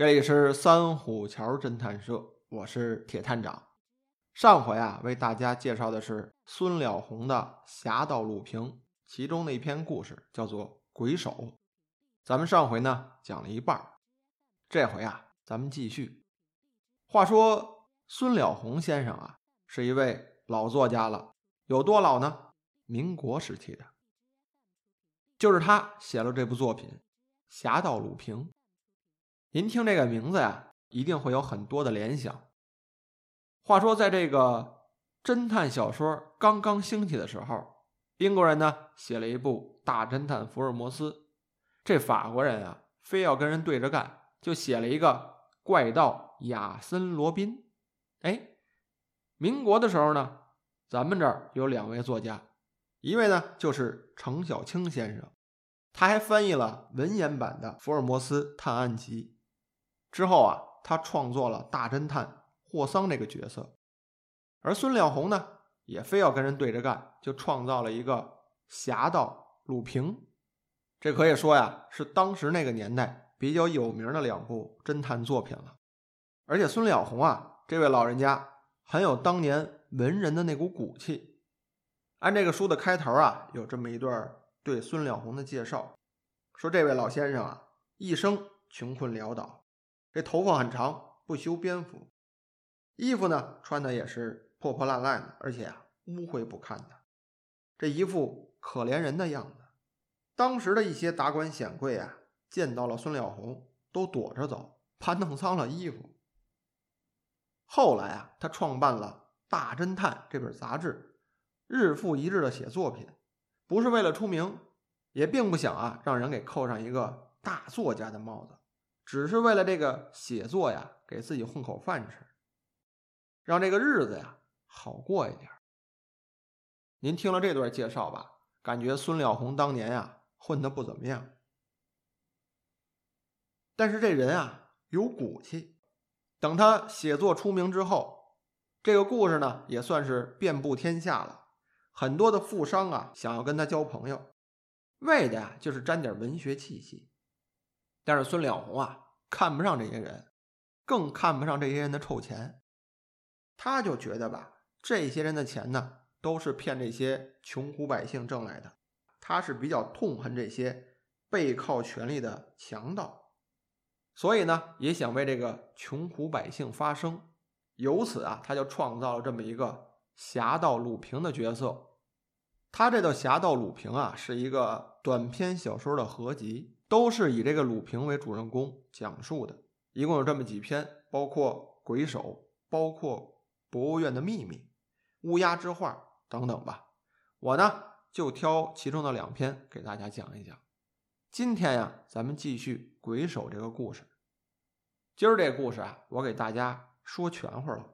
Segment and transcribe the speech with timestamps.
[0.00, 3.68] 这里是三虎桥侦探社，我是铁探长。
[4.32, 11.30] 上回啊，为大家介绍的是孙了红的侠盗鲁平，其中的一篇故事叫做《鬼手》。
[12.24, 13.78] 咱们上回呢讲了一半，
[14.70, 16.24] 这回啊，咱们继续。
[17.06, 21.34] 话说孙了红先生啊，是一位老作家了，
[21.66, 22.52] 有多老呢？
[22.86, 23.84] 民国时期的，
[25.38, 26.88] 就是他写了这部作品
[27.50, 28.46] 《侠盗鲁平》。
[29.52, 32.40] 您听这个名字呀，一定会有很多的联想。
[33.62, 34.86] 话说，在这个
[35.24, 37.84] 侦探小说刚刚兴起的时候，
[38.18, 41.10] 英国人呢写了一部《大侦探福尔摩斯》，
[41.82, 45.34] 这法国人啊非要跟人对着干，就写了一个
[45.64, 47.70] 怪盗亚森·罗宾。
[48.20, 48.50] 哎，
[49.36, 50.42] 民国的时候呢，
[50.88, 52.40] 咱们这儿有两位作家，
[53.00, 55.28] 一位呢就是程小青先生，
[55.92, 59.34] 他还翻译了文言版的《福尔摩斯探案集》。
[60.10, 63.76] 之后啊，他创作了大侦探霍桑这个角色，
[64.60, 65.46] 而孙了红呢，
[65.84, 70.26] 也非要跟人对着干，就创造了一个侠盗鲁平。
[70.98, 75.76] 这可以说呀，是当时那个年代比较有名的两部侦探作品了。
[76.46, 78.48] 而且孙了红啊，这位老人家
[78.84, 81.40] 很有当年文人的那股骨气。
[82.18, 85.94] 按这个书的开头啊，有这么一段对孙了红的介绍，
[86.56, 87.62] 说这位老先生啊，
[87.96, 89.59] 一生穷困潦倒。
[90.12, 92.08] 这头发很长，不修边幅，
[92.96, 97.00] 衣服呢穿的也是破破烂烂的，而且啊污秽不堪的，
[97.78, 99.62] 这一副可怜人的样子。
[100.34, 102.16] 当时的一些达官显贵啊，
[102.48, 106.16] 见到了孙了红，都躲着走，怕弄脏了衣服。
[107.66, 111.20] 后来啊，他创办了《大侦探》这本杂志，
[111.68, 113.06] 日复一日的写作品，
[113.66, 114.58] 不是为了出名，
[115.12, 118.56] 也并不想啊让人给扣上一个大作家的帽子。
[119.10, 122.24] 只是为了这个写作呀，给自己混口饭吃，
[123.42, 125.50] 让这个日子呀好过一点。
[127.00, 131.28] 您听了这段介绍吧，感觉孙了红当年呀混的不怎么样，
[133.74, 135.80] 但是这人啊有骨气。
[136.38, 138.36] 等他写作出名之后，
[138.80, 141.48] 这个故事呢也算是遍布天下了。
[141.90, 144.30] 很多的富商啊想要跟他交朋友，
[145.00, 147.09] 为的呀就是沾点文学气息。
[148.10, 150.32] 但是孙了红啊，看不上这些人，
[150.84, 152.60] 更看不上这些人的臭钱。
[153.56, 158.72] 他就觉得吧，这些人的钱呢，都是骗这些穷苦百姓挣来的。
[159.20, 160.96] 他是比较痛恨这些
[161.28, 163.30] 背靠权力的强盗，
[164.16, 167.30] 所以呢，也想为这个穷苦百姓发声。
[167.76, 171.90] 由此啊，他就创造了这么一个侠盗鲁平的角色。
[172.72, 176.76] 他这个侠盗鲁平啊，是一个短篇小说的合集。
[176.90, 179.62] 都是以这个鲁平为主人公讲述的，
[179.92, 182.20] 一共有这么几篇，包括《鬼手》，
[182.68, 183.40] 包括
[183.70, 184.56] 《博物院的秘密》，
[185.20, 185.92] 《乌鸦之画》
[186.28, 186.88] 等等吧。
[187.38, 190.58] 我呢就挑其中的两篇给大家讲一讲。
[191.30, 194.02] 今天呀，咱们继续《鬼手》这个故事。
[195.14, 197.86] 今儿这故事啊，我给大家说全乎了。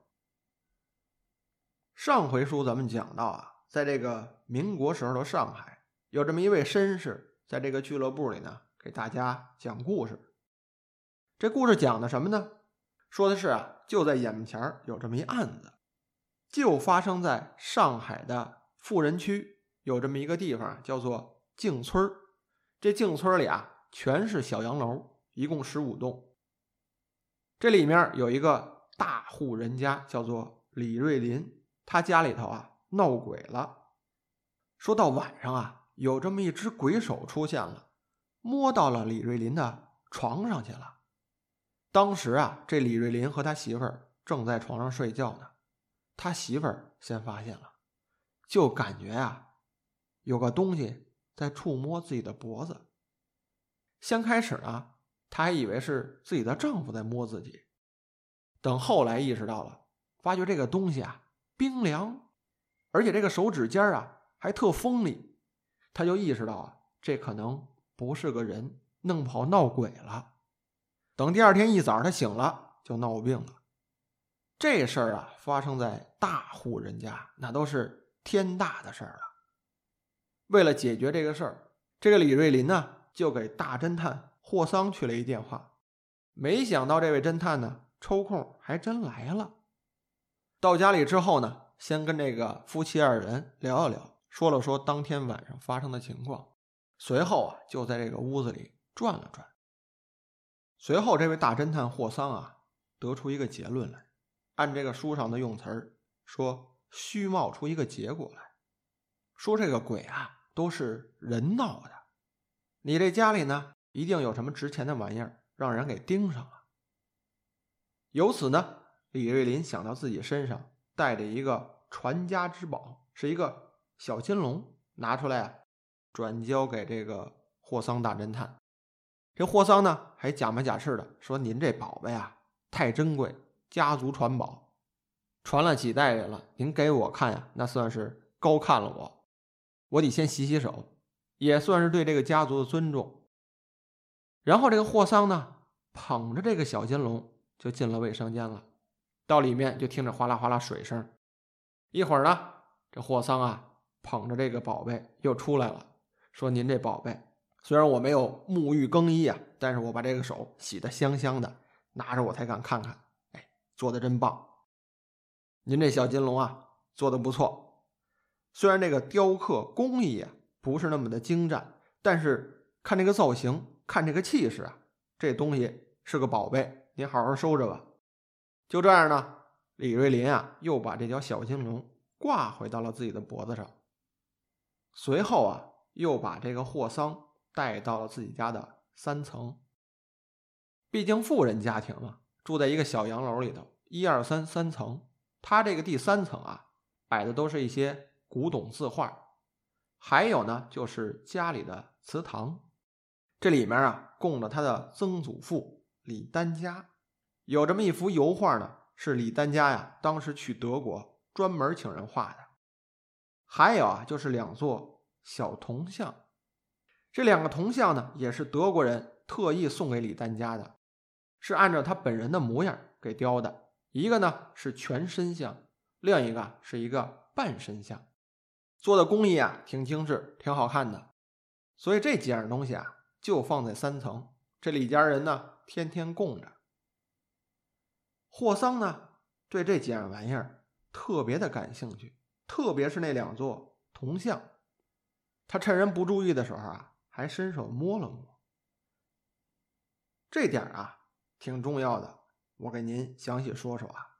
[1.94, 8.62] 上回书咱们讲到啊，在这个民国时候的上海，有这么一位绅士，在这个俱乐部里呢。
[8.86, 10.16] 给大家讲故事，
[11.40, 12.52] 这故事讲的什么呢？
[13.10, 15.72] 说的是啊，就在眼前有这么一案子，
[16.48, 22.08] 就发生在上海的富人区，有这么一个地方叫做静村
[22.80, 26.36] 这静村里啊，全是小洋楼，一共十五栋。
[27.58, 33.88] 这里面有一个大户人家，叫做李瑞林，他家里头啊闹鬼了。
[34.78, 37.85] 说到晚上啊，有这么一只鬼手出现了。
[38.46, 41.00] 摸到了李瑞林的床上去了。
[41.90, 45.50] 当时啊，这李瑞林和他媳妇儿正在床上睡觉呢。
[46.16, 47.72] 他媳妇儿先发现了，
[48.48, 49.48] 就感觉啊，
[50.22, 52.86] 有个东西在触摸自己的脖子。
[54.00, 54.94] 先开始呢，
[55.28, 57.64] 他还以为是自己的丈夫在摸自己。
[58.60, 59.80] 等后来意识到了，
[60.22, 61.22] 发觉这个东西啊
[61.56, 62.28] 冰凉，
[62.92, 65.38] 而且这个手指尖啊还特锋利，
[65.92, 67.66] 他就意识到啊，这可能。
[67.96, 70.34] 不是个人，弄不好闹鬼了。
[71.16, 73.62] 等第二天一早他醒了，就闹病了。
[74.58, 79.20] 这事儿啊，发生在大户人家，那都是天大的事儿了。
[80.48, 85.72] 为了解决这个事儿，这个李瑞林呢，就给大侦探霍桑去了一电话。
[86.34, 89.54] 没想到这位侦探呢，抽空还真来了。
[90.60, 96.48] 到家里之后呢，先跟这个夫妻二人聊一聊，说了说当天晚上发生的情况。
[96.98, 99.46] 随后啊，就在这个屋子里转了转。
[100.78, 102.58] 随后，这位大侦探霍桑啊，
[102.98, 104.06] 得出一个结论来，
[104.56, 108.52] 按这个书上的用词儿说，虚冒出一个结果来，
[109.34, 111.90] 说这个鬼啊都是人闹的，
[112.82, 116.64] 你这家里呢一定有什么值钱的玩意儿，让人给盯上了。
[118.12, 125.54] 由此呢，李瑞林想到自己身上带着一个传家之宝，是一个小金龙，拿出来啊，
[126.16, 127.30] 转交给这个
[127.60, 128.56] 霍桑大侦探。
[129.34, 132.38] 这霍桑呢，还假模假式的说：“您这宝贝啊，
[132.70, 133.34] 太珍贵，
[133.68, 134.72] 家族传宝，
[135.44, 136.42] 传了几代人了。
[136.54, 139.24] 您给我看呀，那算是高看了我，
[139.90, 140.86] 我得先洗洗手，
[141.36, 143.20] 也算是对这个家族的尊重。”
[144.42, 145.56] 然后这个霍桑呢，
[145.92, 148.64] 捧着这个小金龙就进了卫生间了，
[149.26, 151.10] 到里面就听着哗啦哗啦水声。
[151.90, 152.54] 一会儿呢，
[152.90, 155.84] 这霍桑啊，捧着这个宝贝又出来了，
[156.36, 157.18] 说：“您这宝贝。”
[157.64, 161.56] 虽然我没有沐浴更衣啊，但是我把这个手洗得香香的，
[161.94, 163.04] 拿着我才敢看看。
[163.32, 164.46] 哎，做的真棒！
[165.62, 167.86] 您这小金龙啊，做的不错。
[168.52, 170.30] 虽然这个雕刻工艺啊
[170.60, 174.78] 不是那么的精湛，但是看这个造型，看这个气势啊，
[175.18, 177.82] 这东西是个宝贝，您好好收着吧。
[178.68, 179.38] 就这样呢，
[179.76, 181.88] 李瑞林啊又把这条小金龙
[182.18, 183.68] 挂回到了自己的脖子上，
[184.92, 187.24] 随后啊又把这个霍桑。
[187.56, 189.58] 带到了自己家的三层，
[190.90, 195.08] 毕竟富人家庭嘛，住在一个小洋楼里头，一二三三层。
[195.40, 196.66] 他这个第三层啊，
[197.08, 199.28] 摆的都是一些古董字画，
[199.96, 202.60] 还有呢，就是家里的祠堂。
[203.40, 206.90] 这里面啊，供着他的曾祖父李丹家，
[207.46, 212.48] 有这么一幅油画呢，是李丹家呀，当时去德国专门请人画的。
[213.46, 214.95] 还有啊，就是两座
[215.26, 216.22] 小铜像。
[217.12, 220.76] 这两个铜像呢，也是德国人特意送给李丹家的，
[221.40, 223.70] 是按照他本人的模样给雕的。
[223.90, 225.64] 一个呢是全身像，
[225.98, 228.06] 另一个是一个半身像，
[228.78, 231.10] 做的工艺啊挺精致，挺好看的。
[231.76, 234.28] 所以这几样东西啊，就放在三层。
[234.60, 236.52] 这李家人呢，天天供着。
[238.28, 239.08] 霍桑呢，
[239.48, 244.40] 对这几样玩意儿特别的感兴趣，特别是那两座铜像，
[245.48, 246.92] 他趁人不注意的时候啊。
[247.08, 248.42] 还伸手摸了摸，
[250.30, 251.06] 这点啊
[251.38, 252.18] 挺重要的，
[252.58, 254.18] 我给您详细说说啊。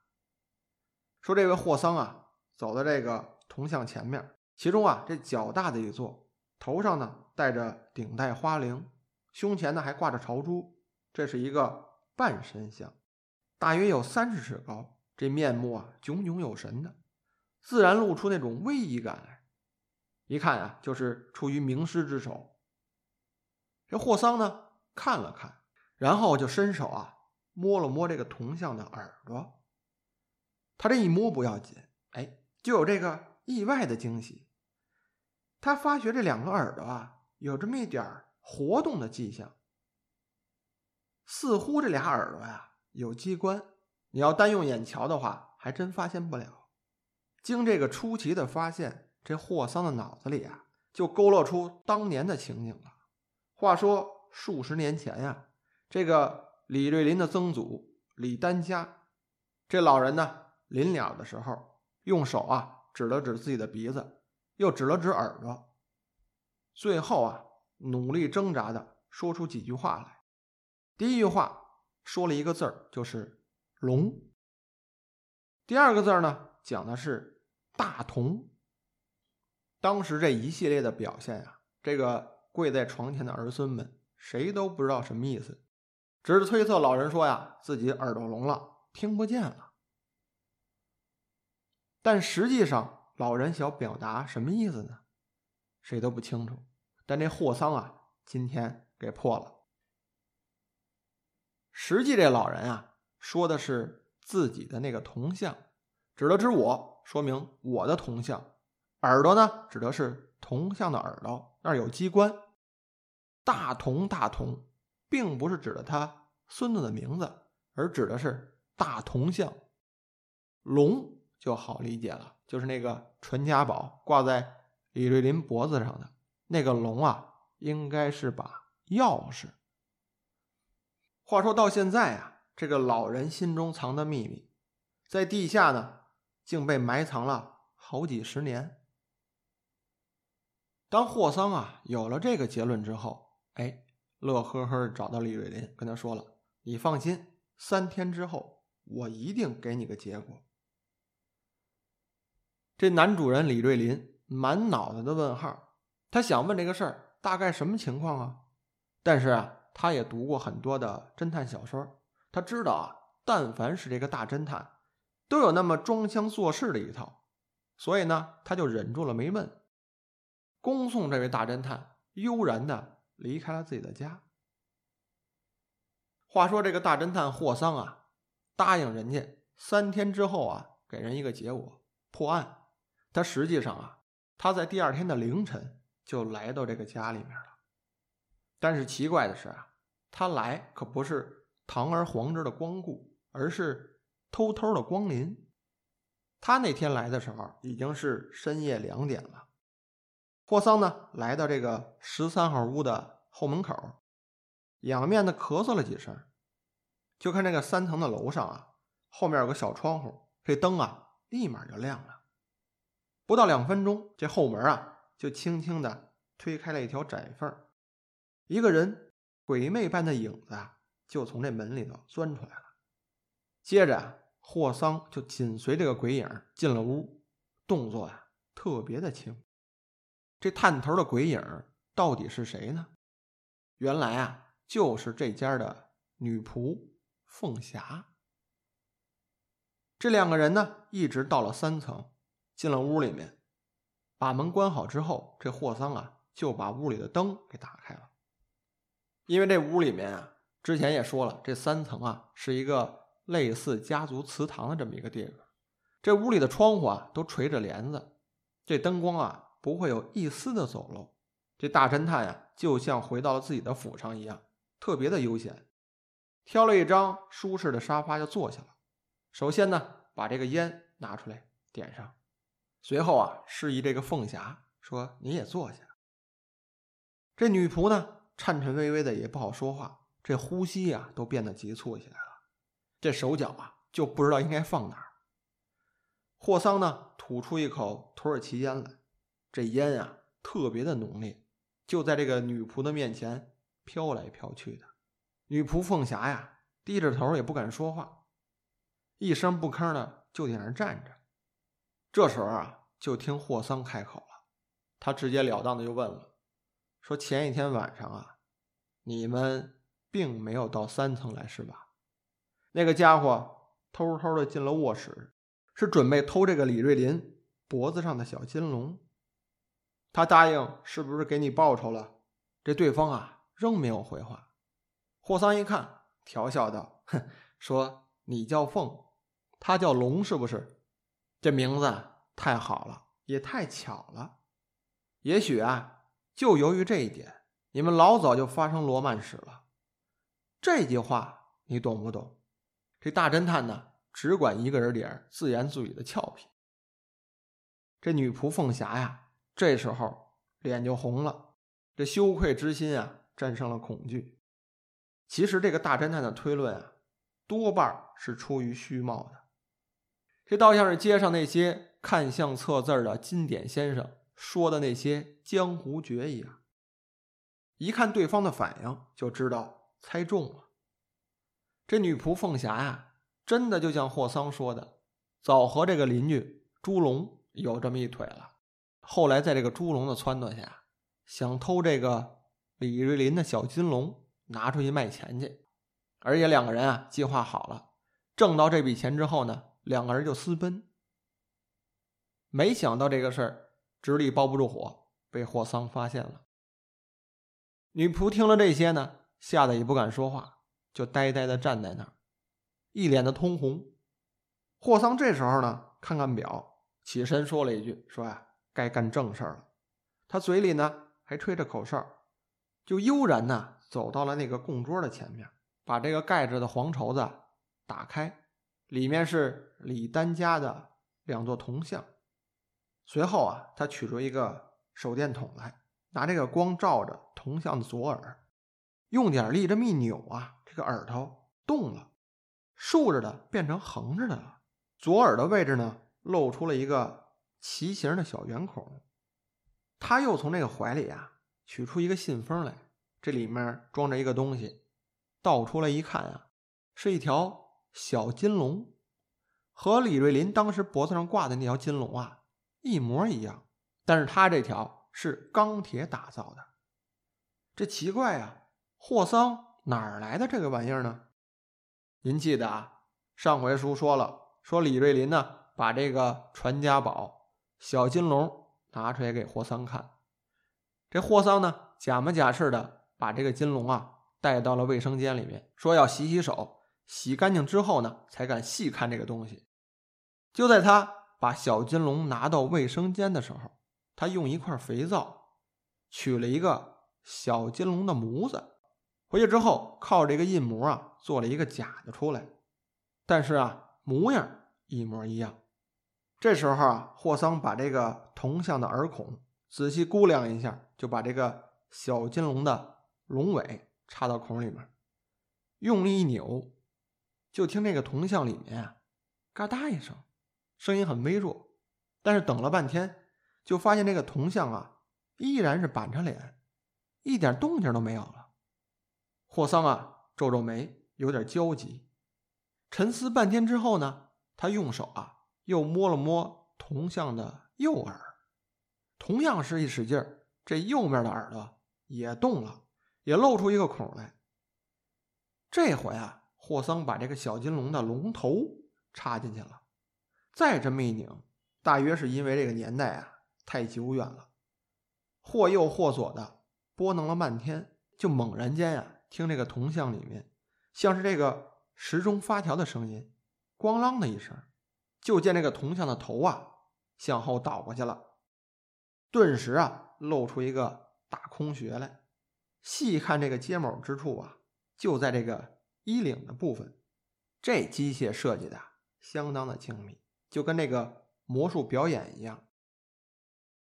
[1.21, 6.27] 说这位霍桑啊，走到这个铜像前面，其中啊这较大的一座，
[6.57, 8.83] 头上呢戴着顶戴花翎，
[9.31, 10.81] 胸前呢还挂着朝珠，
[11.13, 12.91] 这是一个半身像，
[13.59, 16.95] 大约有三十尺高，这面目啊炯炯有神的，
[17.61, 19.36] 自然露出那种威仪感来，
[20.27, 22.55] 一看啊就是出于名师之手。
[23.87, 25.61] 这霍桑呢看了看，
[25.95, 27.17] 然后就伸手啊
[27.53, 29.63] 摸了摸这个铜像的耳朵。
[30.77, 31.81] 他这一摸不要紧，
[32.11, 34.47] 哎，就有这个意外的惊喜。
[35.59, 39.55] 他发觉这两个耳朵啊有这么一点活动的迹象，
[41.25, 43.63] 似乎这俩耳朵呀有机关。
[44.11, 46.67] 你要单用眼瞧的话，还真发现不了。
[47.41, 50.63] 经这个出奇的发现，这霍桑的脑子里啊
[50.93, 52.93] 就勾勒出当年的情景了。
[53.55, 55.49] 话说数十年前呀，
[55.89, 59.01] 这个李瑞林的曾祖李丹家，
[59.67, 64.21] 这老人呢临了的时候，用手啊指了指自己的鼻子，
[64.55, 65.73] 又指了指耳朵，
[66.73, 67.43] 最后啊
[67.79, 70.21] 努力挣扎的说出几句话来。
[70.95, 73.43] 第一句话说了一个字儿，就是
[73.81, 74.21] “龙”。
[75.67, 77.43] 第二个字儿呢，讲的是
[77.75, 78.49] “大同”。
[79.87, 82.35] 当时这一系列的表现啊，这个。
[82.51, 85.63] 跪在床前的儿孙们，谁都不知道什么意思，
[86.23, 89.73] 只是推测老人说呀，自己耳朵聋了，听不见了。
[92.01, 95.01] 但实际上，老人想表达什么意思呢？
[95.83, 96.57] 谁都不清楚。
[97.05, 99.57] 但这霍桑啊，今天给破了。
[101.71, 105.55] 实际这老人啊，说的是自己的那个铜像，
[106.15, 108.55] 指了指我，说明我的铜像。
[109.01, 112.33] 耳朵呢，指的是铜像的耳朵，那儿有机关。
[113.43, 114.65] 大同大同，
[115.07, 117.43] 并不是指的他孙子的名字，
[117.75, 119.53] 而指的是大铜像。
[120.63, 126.09] 龙就好理解了，就是那个传家宝挂在李瑞林脖子上的
[126.47, 129.49] 那个龙啊，应该是把钥匙。
[131.23, 134.49] 话说到现在啊，这个老人心中藏的秘密，
[135.07, 136.01] 在地下呢，
[136.43, 138.81] 竟被埋藏了好几十年。
[140.89, 143.83] 当霍桑啊有了这个结论之后，哎，
[144.19, 146.23] 乐呵呵的找到李瑞林，跟他说了
[146.63, 147.27] ：“你放心，
[147.57, 150.43] 三天之后我一定给你个结果。”
[152.77, 155.73] 这男主人李瑞林满脑子的问号，
[156.09, 158.37] 他想问这个事儿大概什么情况啊？
[159.03, 162.01] 但是啊，他也读过很多的侦探小说，
[162.31, 164.69] 他知道啊，但凡是这个大侦探，
[165.27, 167.25] 都有那么装腔作势的一套，
[167.75, 169.56] 所以呢，他就忍住了没问，
[170.61, 174.23] 恭送这位大侦探悠然的离开了自己的家。
[176.25, 178.05] 话说这个大侦探霍桑啊，
[178.55, 182.65] 答应人家三天之后啊，给人一个结果破案。
[183.13, 183.99] 他实际上啊，
[184.37, 187.59] 他在第二天的凌晨就来到这个家里面了。
[188.59, 189.73] 但是奇怪的是啊，
[190.11, 195.47] 他来可不是堂而皇之的光顾，而是偷偷的光临。
[196.39, 199.46] 他那天来的时候已经是深夜两点了。
[200.49, 204.01] 霍桑呢，来到这个十三号屋的后门口，
[204.79, 206.23] 仰面的咳嗽了几声，
[207.19, 208.75] 就看这个三层的楼上啊，
[209.09, 212.21] 后面有个小窗户，这灯啊立马就亮了。
[213.25, 217.53] 不到两分钟，这后门啊就轻轻的推开了一条窄缝，
[218.45, 219.11] 一个人
[219.43, 220.77] 鬼魅般的影子啊
[221.09, 222.63] 就从这门里头钻出来了。
[223.61, 227.21] 接着，霍桑就紧随这个鬼影进了屋，
[227.67, 229.43] 动作啊特别的轻。
[230.47, 231.43] 这探头的鬼影
[231.93, 232.87] 到底是谁呢？
[233.79, 235.89] 原来啊就是这家的
[236.19, 236.87] 女仆
[237.25, 238.05] 凤霞。
[239.99, 242.09] 这两个人呢一直到了三层。
[242.55, 243.37] 进了屋里面，
[244.17, 248.09] 把门关好之后，这霍桑啊就把屋里的灯给打开了。
[249.25, 250.31] 因为这屋里面啊，
[250.63, 255.45] 之前也说了，这三层啊是一个类似家族祠堂的这么一个地方。
[256.01, 258.13] 这屋里的窗户啊都垂着帘子，
[258.65, 261.13] 这灯光啊不会有一丝的走漏。
[261.57, 264.43] 这大侦探呀，就像回到了自己的府上一样，
[264.79, 265.67] 特别的悠闲。
[266.45, 268.77] 挑了一张舒适的沙发就坐下了。
[269.33, 272.15] 首先呢，把这个烟拿出来点上。
[272.81, 275.79] 随后啊，示意这个凤霞说：“你也坐下。”
[277.35, 282.43] 这女仆呢，颤颤巍巍的，也不好说话，这呼吸啊，都变得急促起来了。
[283.01, 285.03] 这手脚啊，就不知道应该放哪儿。
[286.37, 288.96] 霍桑呢，吐出一口土耳其烟来，
[289.57, 291.43] 这烟啊，特别的浓烈，
[291.87, 294.85] 就在这个女仆的面前飘来飘去的。
[295.47, 298.27] 女仆凤霞呀，低着头也不敢说话，
[299.17, 301.11] 一声不吭的就在那站着。
[302.11, 304.45] 这时候啊，就听霍桑开口了，
[304.99, 306.35] 他直截了当的就问了，
[307.01, 308.37] 说：“前一天晚上啊，
[309.05, 311.93] 你们并没有到三层来是吧？
[312.73, 315.33] 那个家伙偷偷的进了卧室，
[315.73, 318.99] 是准备偷这个李瑞林脖子上的小金龙。
[320.11, 322.15] 他答应是不是给你报酬了？”
[322.63, 324.49] 这对方啊，仍没有回话。
[325.19, 329.05] 霍桑一看，调笑道：“哼，说你叫凤，
[329.59, 330.81] 他叫龙，是不是？”
[331.39, 332.03] 这名字
[332.35, 334.39] 太好了，也太巧了。
[335.21, 339.65] 也许啊，就由于这一点，你们老早就发生罗曼史了。
[340.59, 342.39] 这句话你懂不懂？
[342.99, 346.47] 这大侦探呢，只管一个人点自言自语的俏皮。
[348.01, 349.26] 这女仆凤霞呀，
[349.57, 351.55] 这时候脸就红了，
[351.95, 354.39] 这羞愧之心啊，战胜了恐惧。
[355.27, 356.93] 其实这个大侦探的推论啊，
[357.47, 359.45] 多半是出于虚冒的。
[360.45, 366.59] 这倒像是街上那些看相测字的金典先生说的那些江湖诀一样。
[367.77, 370.69] 一看对方的反应，就知道猜中了。
[371.87, 374.99] 这女仆凤霞呀，真的就像霍桑说的，
[375.41, 378.56] 早和这个邻居朱龙有这么一腿了。
[379.09, 380.83] 后来在这个朱龙的撺掇下，
[381.25, 382.41] 想偷这个
[382.75, 385.65] 李瑞林的小金龙，拿出去卖钱去。
[386.19, 387.91] 而且两个人啊，计划好了，
[388.35, 389.63] 挣到这笔钱之后呢。
[389.83, 390.83] 两个人就私奔，
[392.49, 393.69] 没想到这个事儿
[394.01, 396.41] 纸里包不住火，被霍桑发现了。
[397.93, 402.11] 女仆听了这些呢，吓得也不敢说话，就呆呆的站在那儿，
[402.91, 403.93] 一脸的通红。
[404.77, 408.46] 霍桑这时候呢，看看表，起身说了一句：“说呀，
[408.77, 409.63] 该干正事儿了。”
[410.29, 412.05] 他嘴里呢还吹着口哨，
[412.85, 415.49] 就悠然呢走到了那个供桌的前面，
[415.83, 417.27] 把这个盖着的黄绸子
[417.87, 418.43] 打开。
[418.87, 420.91] 里面是李丹家的
[421.23, 422.05] 两座铜像。
[423.05, 425.81] 随后啊，他取出一个手电筒来，
[426.11, 428.45] 拿这个光照着铜像的左耳，
[429.09, 432.11] 用点力这么一扭啊，这个耳朵动了，
[432.75, 434.59] 竖着的变成横着的了。
[434.97, 437.26] 左耳的位置呢，露出了一个
[437.59, 439.03] 旗形的小圆孔。
[439.99, 441.33] 他又从那个怀里啊，
[441.65, 442.77] 取出一个信封来，
[443.21, 444.85] 这里面装着一个东西，
[445.41, 446.47] 倒出来一看啊，
[446.93, 448.93] 是一条小金龙，
[449.73, 452.43] 和李瑞林当时脖子上挂的那条金龙啊
[452.81, 453.65] 一模一样，
[454.05, 456.65] 但是他这条是钢铁打造的。
[457.75, 458.63] 这奇怪呀，
[458.97, 461.25] 霍桑哪儿来的这个玩意儿呢？
[462.21, 463.01] 您记得啊，
[463.35, 467.36] 上回书说了，说李瑞林呢把这个传家宝
[467.79, 470.11] 小金龙拿出来给霍桑看，
[471.09, 479.67] 这霍桑呢假模假式的把这个金龙啊带到了卫生间里面，说要洗洗手，洗干净之后呢才敢细看这个东西。
[480.53, 483.79] 就在他把小金龙拿到卫生间的时候，
[484.15, 485.53] 他用一块肥皂
[486.09, 488.75] 取了一个小金龙的模子。
[489.27, 492.47] 回去之后，靠这个印模啊，做了一个假的出来，
[493.25, 495.59] 但是啊，模样一模一样。
[496.39, 499.39] 这时候啊，霍桑把这个铜像的耳孔
[499.69, 504.87] 仔细估量一下，就把这个小金龙的龙尾插到孔里面，
[505.79, 506.71] 用力一扭，
[507.51, 508.97] 就听这个铜像里面啊，
[509.53, 510.15] 嘎哒一声，
[510.77, 511.71] 声音很微弱。
[512.21, 513.23] 但是等了半天，
[513.63, 514.97] 就发现这个铜像啊，
[515.37, 516.59] 依然是板着脸，
[517.23, 518.49] 一点动静都没有了。
[519.47, 522.07] 霍桑啊，皱皱眉，有点焦急。
[522.91, 525.36] 沉思半天之后呢，他用手啊，
[525.67, 528.19] 又摸了摸铜像的右耳，
[529.19, 532.85] 同样是一使劲儿，这右面的耳朵也动了，
[533.23, 534.39] 也露出一个孔来。
[535.69, 538.55] 这回啊，霍桑把这个小金龙的龙头
[539.13, 539.81] 插进去了，
[540.53, 541.29] 再这么一拧，
[541.83, 544.51] 大约是因为这个年代啊太久远了，
[545.41, 546.61] 或右或左的
[546.95, 549.13] 拨弄了半天，就猛然间呀。
[549.29, 550.49] 听这个铜像里面，
[550.93, 553.33] 像是这个时钟发条的声音，
[553.77, 554.57] 咣啷的一声，
[555.27, 556.69] 就见这个铜像的头啊
[557.17, 558.37] 向后倒过去了，
[559.29, 562.21] 顿时啊露出一个大空穴来。
[562.81, 564.59] 细看这个接卯之处啊，
[564.95, 566.97] 就在这个衣领的部分，
[567.61, 568.81] 这机械设计的
[569.19, 570.17] 相当的精密，
[570.49, 572.65] 就跟那个魔术表演一样。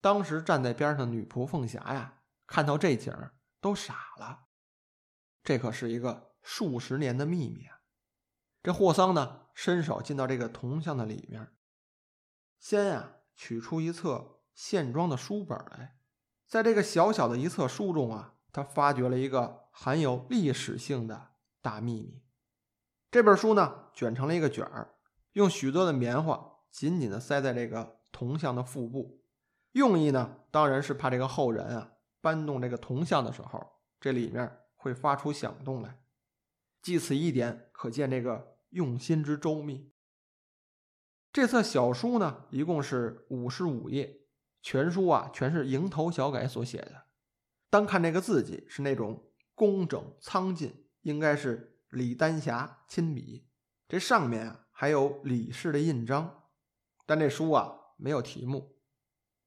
[0.00, 3.14] 当时站在边上的女仆凤霞呀，看到这景
[3.60, 4.48] 都傻了。
[5.44, 7.75] 这可是一个数十年的秘密啊！
[8.66, 11.52] 这霍桑呢，伸手进到这个铜像的里面，
[12.58, 16.00] 先呀取出一册线装的书本来，
[16.48, 22.24] 在这个小小的一册书中啊，他发掘了一个含有历史性的大秘密。
[23.08, 24.96] 这本书呢，卷成了一个卷儿，
[25.34, 29.22] 用许多的棉花紧紧的塞在这个铜像的腹部，
[29.74, 33.64] 用意呢，当然是怕这个后人啊搬动这个铜像的时候，
[34.00, 34.58] 这里面。
[34.74, 36.00] 会发出响动来，
[36.80, 39.90] 即此一点，可见这个用心之周密。
[41.32, 44.20] 这册小书呢，一共是五十五页，
[44.60, 47.06] 全书啊全是蝇头小楷所写的。
[47.70, 53.48] 单看这个字迹，是那种工整苍劲，应该是李丹霞亲笔。
[53.88, 56.44] 这上面啊还有李氏的印章，
[57.06, 58.76] 但这书啊没有题目。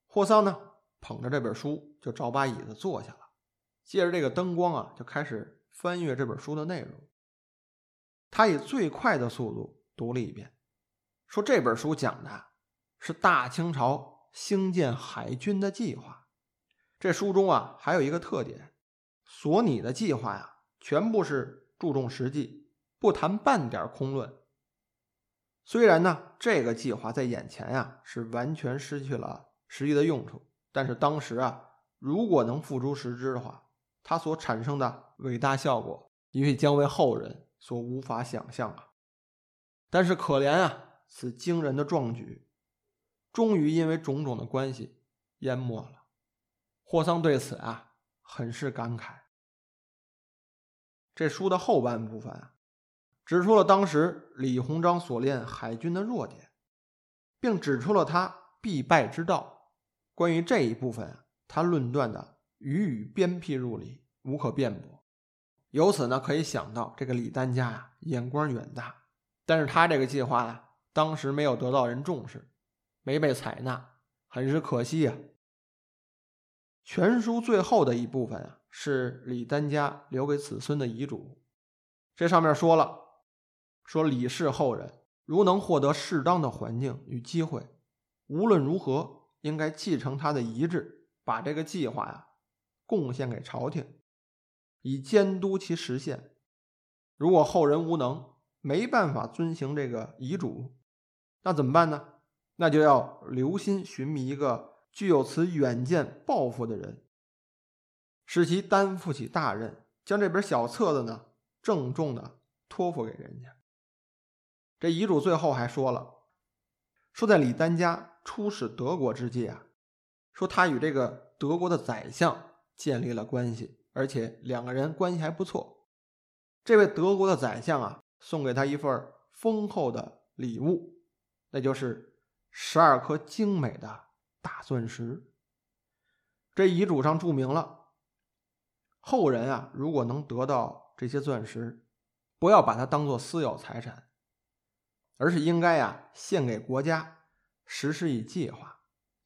[0.08, 0.58] 霍桑呢
[1.00, 3.30] 捧着这本书，就找把椅子坐下了。
[3.84, 7.09] 借着这个灯光啊，就开始翻阅这本书的内容。
[8.32, 10.56] 他以最快的速度读了一遍，
[11.28, 12.46] 说这本书讲的
[13.00, 16.28] 是大清朝兴建海军的计划。
[17.00, 18.74] 这书中啊还有一个特点，
[19.26, 24.34] 索尼的计划呀，全部是注重实际，不谈半点空论。
[25.64, 33.70] 虽然呢，这个计划在眼前呀是完全失去了实际的用处，但是当时啊，如果能付诸实施的话，
[34.04, 38.94] 它所产生的伟大效果，也许将为后人所无法想象啊！
[39.90, 42.48] 但是可怜啊，此惊人的壮举，
[43.32, 45.02] 终于因为种种的关系
[45.40, 46.06] 淹没了。
[46.84, 49.20] 霍桑对此啊，很是感慨。
[51.14, 52.56] 这书的后半部分啊，
[53.26, 56.52] 指出了当时李鸿章所练海军的弱点，
[57.40, 59.74] 并指出了他必败之道。
[60.16, 62.40] 关于这一部分，他论断的。
[62.60, 64.99] 语语鞭辟入里，无可辩驳。
[65.72, 69.04] 由此呢，可以想到这个李丹家呀，眼光远大。
[69.46, 72.50] 但是他这个计划呀，当时没有得到人重视，
[73.04, 75.14] 没被采纳，很是可惜呀。
[76.84, 81.44] 全书最后的一部分啊，是李丹家留给子孙的遗嘱。
[82.16, 83.00] 这上面说了，
[83.86, 84.92] 说李氏后人
[85.26, 87.68] 如能获得适当的环境与机会，
[88.28, 92.26] 无论如何，应该继承他的遗志，把这个计划呀。
[92.88, 93.99] 贡献给朝廷，
[94.82, 96.32] 以监督其实现。
[97.18, 100.78] 如果后人无能，没办法遵行这个遗嘱，
[101.42, 102.16] 那怎么办呢？
[102.58, 107.06] 那就要留心寻觅一个具有此远见抱负的人，
[108.26, 111.28] 使其担负起大任，将这本小册子呢
[111.62, 113.56] 郑重的托付给人家。
[114.78, 116.16] 这遗嘱最后还说了，
[117.14, 119.64] 说在李丹家出使德国之际啊，
[120.34, 125.90] 说他与这个德国的宰相建立了关系，而且两个人关系还不错。
[126.64, 131.04] 这位德国的宰相啊，送给他一份丰厚的礼物，
[131.50, 132.18] 那就是
[132.50, 134.06] 十二颗精美的
[134.42, 135.34] 大钻石。
[136.56, 137.88] 这遗嘱上注明了，
[139.02, 141.86] 后人啊，如果能得到这些钻石，
[142.38, 144.08] 不要把它当做私有财产，
[145.18, 147.26] 而是应该呀献给国家，
[147.66, 148.80] 实施以计划，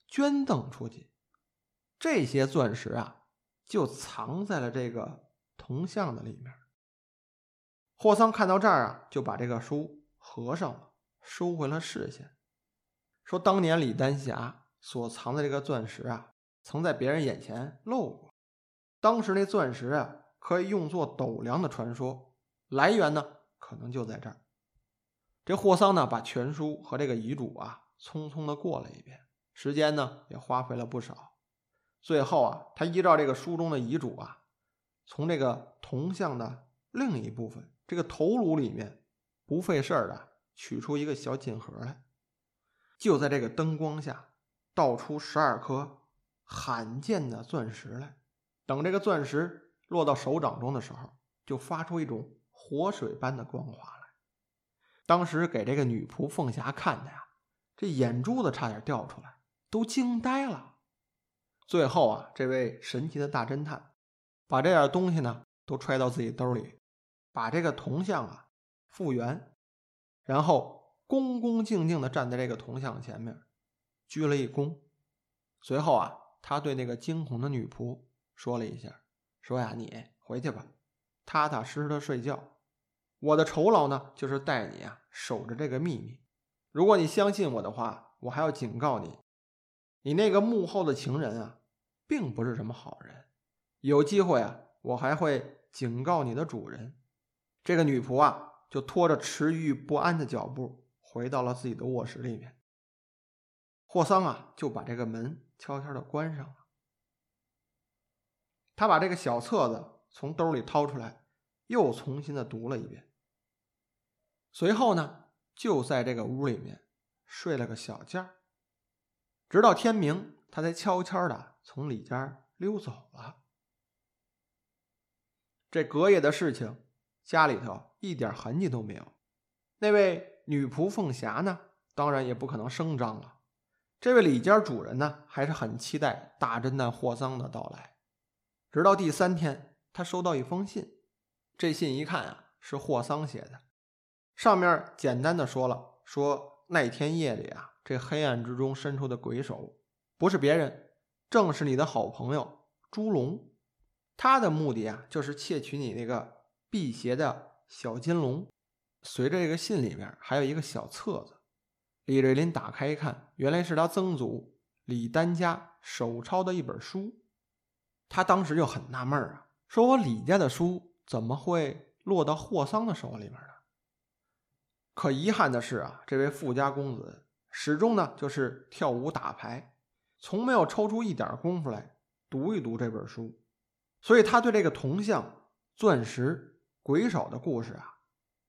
[0.08, 1.12] 捐赠出去。
[2.00, 3.23] 这些钻石啊，
[3.74, 6.54] 就藏在了这个铜像的里面。
[7.96, 10.92] 霍桑看到这儿啊，就把这个书合上了，
[11.24, 12.38] 收回了视线，
[13.24, 18.36] 说：“当年李丹霞所藏的这个钻石啊。”曾在别人眼前露过，
[19.02, 22.36] 当时那钻石啊，可以用作斗量的传说
[22.68, 23.26] 来源呢，
[23.58, 24.40] 可能就在这儿。
[25.44, 29.20] 这霍桑呢，把全书和这个遗嘱啊，匆匆的过了一遍，
[29.52, 31.33] 时间呢也花费了不少。
[32.04, 34.44] 最后啊，他依照这个书中的遗嘱啊，
[35.08, 39.02] 从这个铜像的另一部分这个头颅里面，
[39.48, 42.04] 不费事儿的取出一个小锦盒来，
[43.00, 44.28] 就在这个灯光下
[44.76, 45.98] 倒出十二颗。
[46.46, 48.18] 罕见的钻石来，
[48.66, 54.08] 等这个钻石落到手掌中的时候，就发出一种活水般的光华来。
[55.08, 57.24] 当时给这个女仆凤霞看的呀，
[57.76, 59.38] 这眼珠子差点掉出来，
[59.72, 60.73] 都惊呆了。
[61.68, 63.92] 最后啊，这位神奇的大侦探
[64.48, 66.80] 把这点东西呢都揣到自己兜里，
[67.32, 68.50] 把这个铜像啊
[68.90, 69.56] 复原，
[70.24, 73.42] 然后恭恭敬敬地站在这个铜像前面，
[74.08, 74.80] 鞠了一躬，
[75.62, 76.20] 随后啊。
[76.46, 78.02] 他对那个惊恐的女仆
[78.36, 79.04] 说了一下，
[79.42, 80.66] 说呀：“你回去吧，
[81.26, 82.58] 踏踏实实的睡觉。
[83.20, 86.20] 我的酬劳呢，就是带你啊守着这个秘密。
[86.74, 89.18] 如果你相信我的话，我还要警告你，
[90.04, 91.60] 你那个幕后的情人啊，
[92.08, 93.26] 并不是什么好人。
[93.82, 96.98] 有机会啊，我还会警告你的主人。”
[97.66, 102.58] 这个女仆啊，就拖着迟疑不安的脚步回到了自己的卧室里面。
[103.86, 105.40] 霍桑啊，就把这个门。
[105.60, 106.66] 悄悄的关上了。
[108.76, 111.26] 他把这个小册子从兜里掏出来，
[111.68, 113.10] 又重新的读了一遍。
[114.52, 116.84] 随后呢，就在这个屋里面
[117.26, 118.30] 睡了个小觉，
[119.54, 123.44] 直到天明，他才悄悄的从里间溜走了。
[125.70, 126.84] 这隔夜的事情，
[127.24, 129.14] 家里头一点痕迹都没有。
[129.78, 131.60] 那位女仆凤霞呢，
[131.94, 133.42] 当然也不可能声张了。
[134.02, 137.98] 这位李家主人呢，还是很期待大侦探霍桑的到来。
[138.72, 140.96] 直到第三天，他收到一封信，
[141.56, 143.62] 这信一看啊，是霍桑写的，
[144.36, 149.78] 上面简单的说了，说那天夜里啊，这黑暗之中伸出的鬼手，
[150.18, 150.92] 不是别人，
[151.30, 153.52] 正是你的好朋友朱龙。
[154.16, 158.48] 他的目的啊，就是窃取你那个辟邪的小金龙。
[159.02, 161.42] 随着这个信里面还有一个小册子。
[162.06, 167.22] 李瑞林打开一看，原来是他曾祖李丹家手抄的一本书。
[168.08, 173.48] 他当时就很纳闷啊，说我李家的书怎么会落到霍桑的手里面呢？
[174.94, 179.76] 可遗憾的是啊，这位富家公子始终呢就是跳舞打牌，
[180.18, 183.40] 从没有抽出一点功夫来读一读这本书，
[184.02, 188.00] 所以他对这个铜像、钻石、鬼手的故事啊，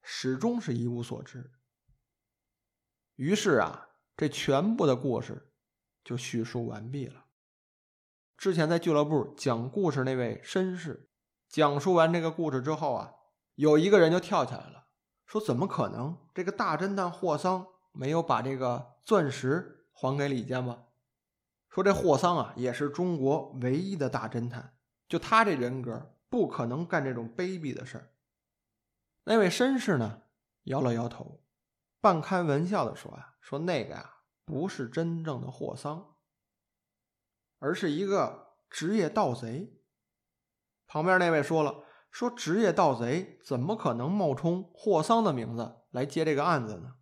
[0.02, 1.52] 始终是一无所知。
[3.16, 5.52] 于是啊，这全部的故事
[6.02, 7.26] 就叙述完毕了。
[8.38, 11.10] 之前在俱乐部讲故事那位绅士
[11.46, 13.12] 讲述完这个故事之后啊，
[13.54, 14.86] 有一个人就跳起来了，
[15.26, 16.16] 说：“怎么可能？
[16.32, 20.84] 这个大侦探霍桑没有把这个钻石还给李家吗？”
[21.70, 24.76] 说这霍桑啊，也是中国唯一的大侦探，
[25.08, 28.10] 就他这人格，不可能干这种卑鄙的事儿。
[29.24, 30.22] 那位绅士呢，
[30.64, 31.40] 摇了摇头。
[32.00, 36.14] 半开玩笑的说呀，说那个呀不是真正的霍桑，
[37.58, 39.80] 而是一个职业盗贼。
[40.86, 46.94] 旁边那位说了，说职业盗贼怎么可能冒充霍桑的名字来接这个案子呢？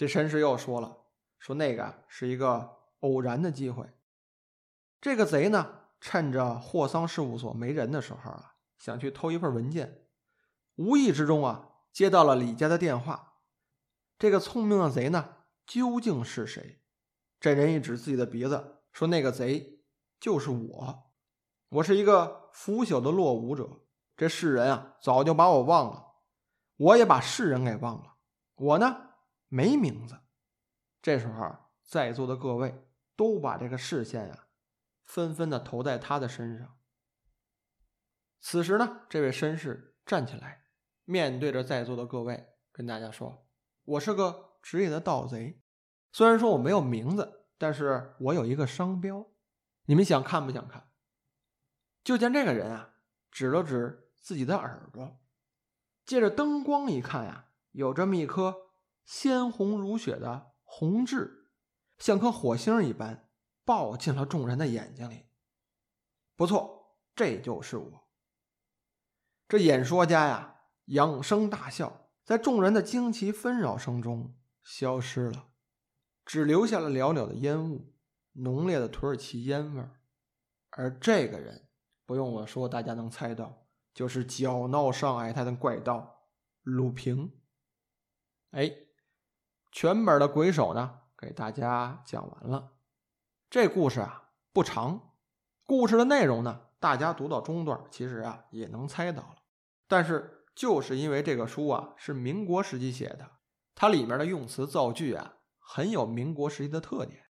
[0.00, 0.96] 这绅士又说了，
[1.38, 3.84] 说那个是一个偶然的机会。
[4.98, 10.06] 这个贼呢，趁着霍桑事务所没人的时候啊，想去偷一份文件，
[10.76, 13.34] 无意之中啊接到了李家的电话。
[14.18, 15.36] 这个聪明的贼呢，
[15.66, 16.80] 究竟是谁？
[17.38, 19.82] 这人一指自己的鼻子，说：“那个贼
[20.18, 21.10] 就是我，
[21.68, 23.68] 我是一个腐朽的落伍者。
[24.16, 26.06] 这世人啊，早就把我忘了，
[26.78, 28.14] 我也把世人给忘了。
[28.54, 29.09] 我呢
[29.50, 30.20] 没名字。
[31.02, 32.86] 这时候，在座的各位
[33.16, 34.46] 都把这个视线啊，
[35.04, 36.78] 纷纷的投在他的身上。
[38.40, 40.66] 此时呢，这位绅士站起来，
[41.04, 43.46] 面对着在座的各位，跟大家说
[43.84, 45.60] ：“我是个职业的盗贼，
[46.12, 49.26] 虽然说我没有名字，但是我有一个商标，
[49.86, 50.90] 你们想看不想看？”
[52.04, 52.94] 就见这个人啊，
[53.30, 55.20] 指了指自己的耳朵，
[56.06, 58.69] 借着灯光一看呀，有这么一颗
[59.04, 60.48] 鲜红如血的。
[60.72, 61.50] 红痣
[61.98, 63.28] 像颗火星一般
[63.64, 65.26] 爆进了众人的眼睛里。
[66.36, 68.08] 不错，这就是我。
[69.48, 75.48] 这演说家呀，仰声大笑，在众人的惊奇纷扰声中消失了，
[76.24, 77.92] 只留下了袅袅的烟雾，
[78.34, 80.00] 浓烈的土耳其烟味儿。
[80.70, 81.68] 而这个人，
[82.06, 86.28] 不用我说，大家能猜到，就是搅闹上海滩的怪盗
[86.62, 87.32] 鲁平。
[88.52, 88.86] 哎。
[89.72, 92.72] 全本的鬼手呢，给大家讲完了。
[93.48, 95.14] 这故事啊不长，
[95.64, 99.36] 故事的内容呢，大家读到中段，其实啊也能猜到了。
[99.86, 103.30] 但是就是因为这个书啊是民国时期写的，
[103.74, 107.26] 它里面的用词造句啊很有民国时期的特点，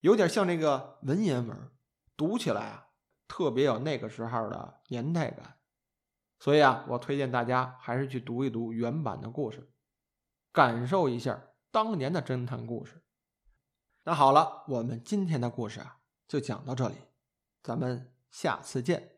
[0.00, 1.70] 有点像那个文言文，
[2.16, 2.88] 读起来啊
[3.26, 5.56] 特别有那个时候的年代感。
[6.38, 9.72] 所以啊，我推荐大家还是去读一读原版的故事，
[10.52, 11.42] 感受一下。
[11.74, 13.02] 当年的侦探故事，
[14.04, 16.94] 那好了，我们今天的故事啊就讲到这里，
[17.64, 19.13] 咱们下次见。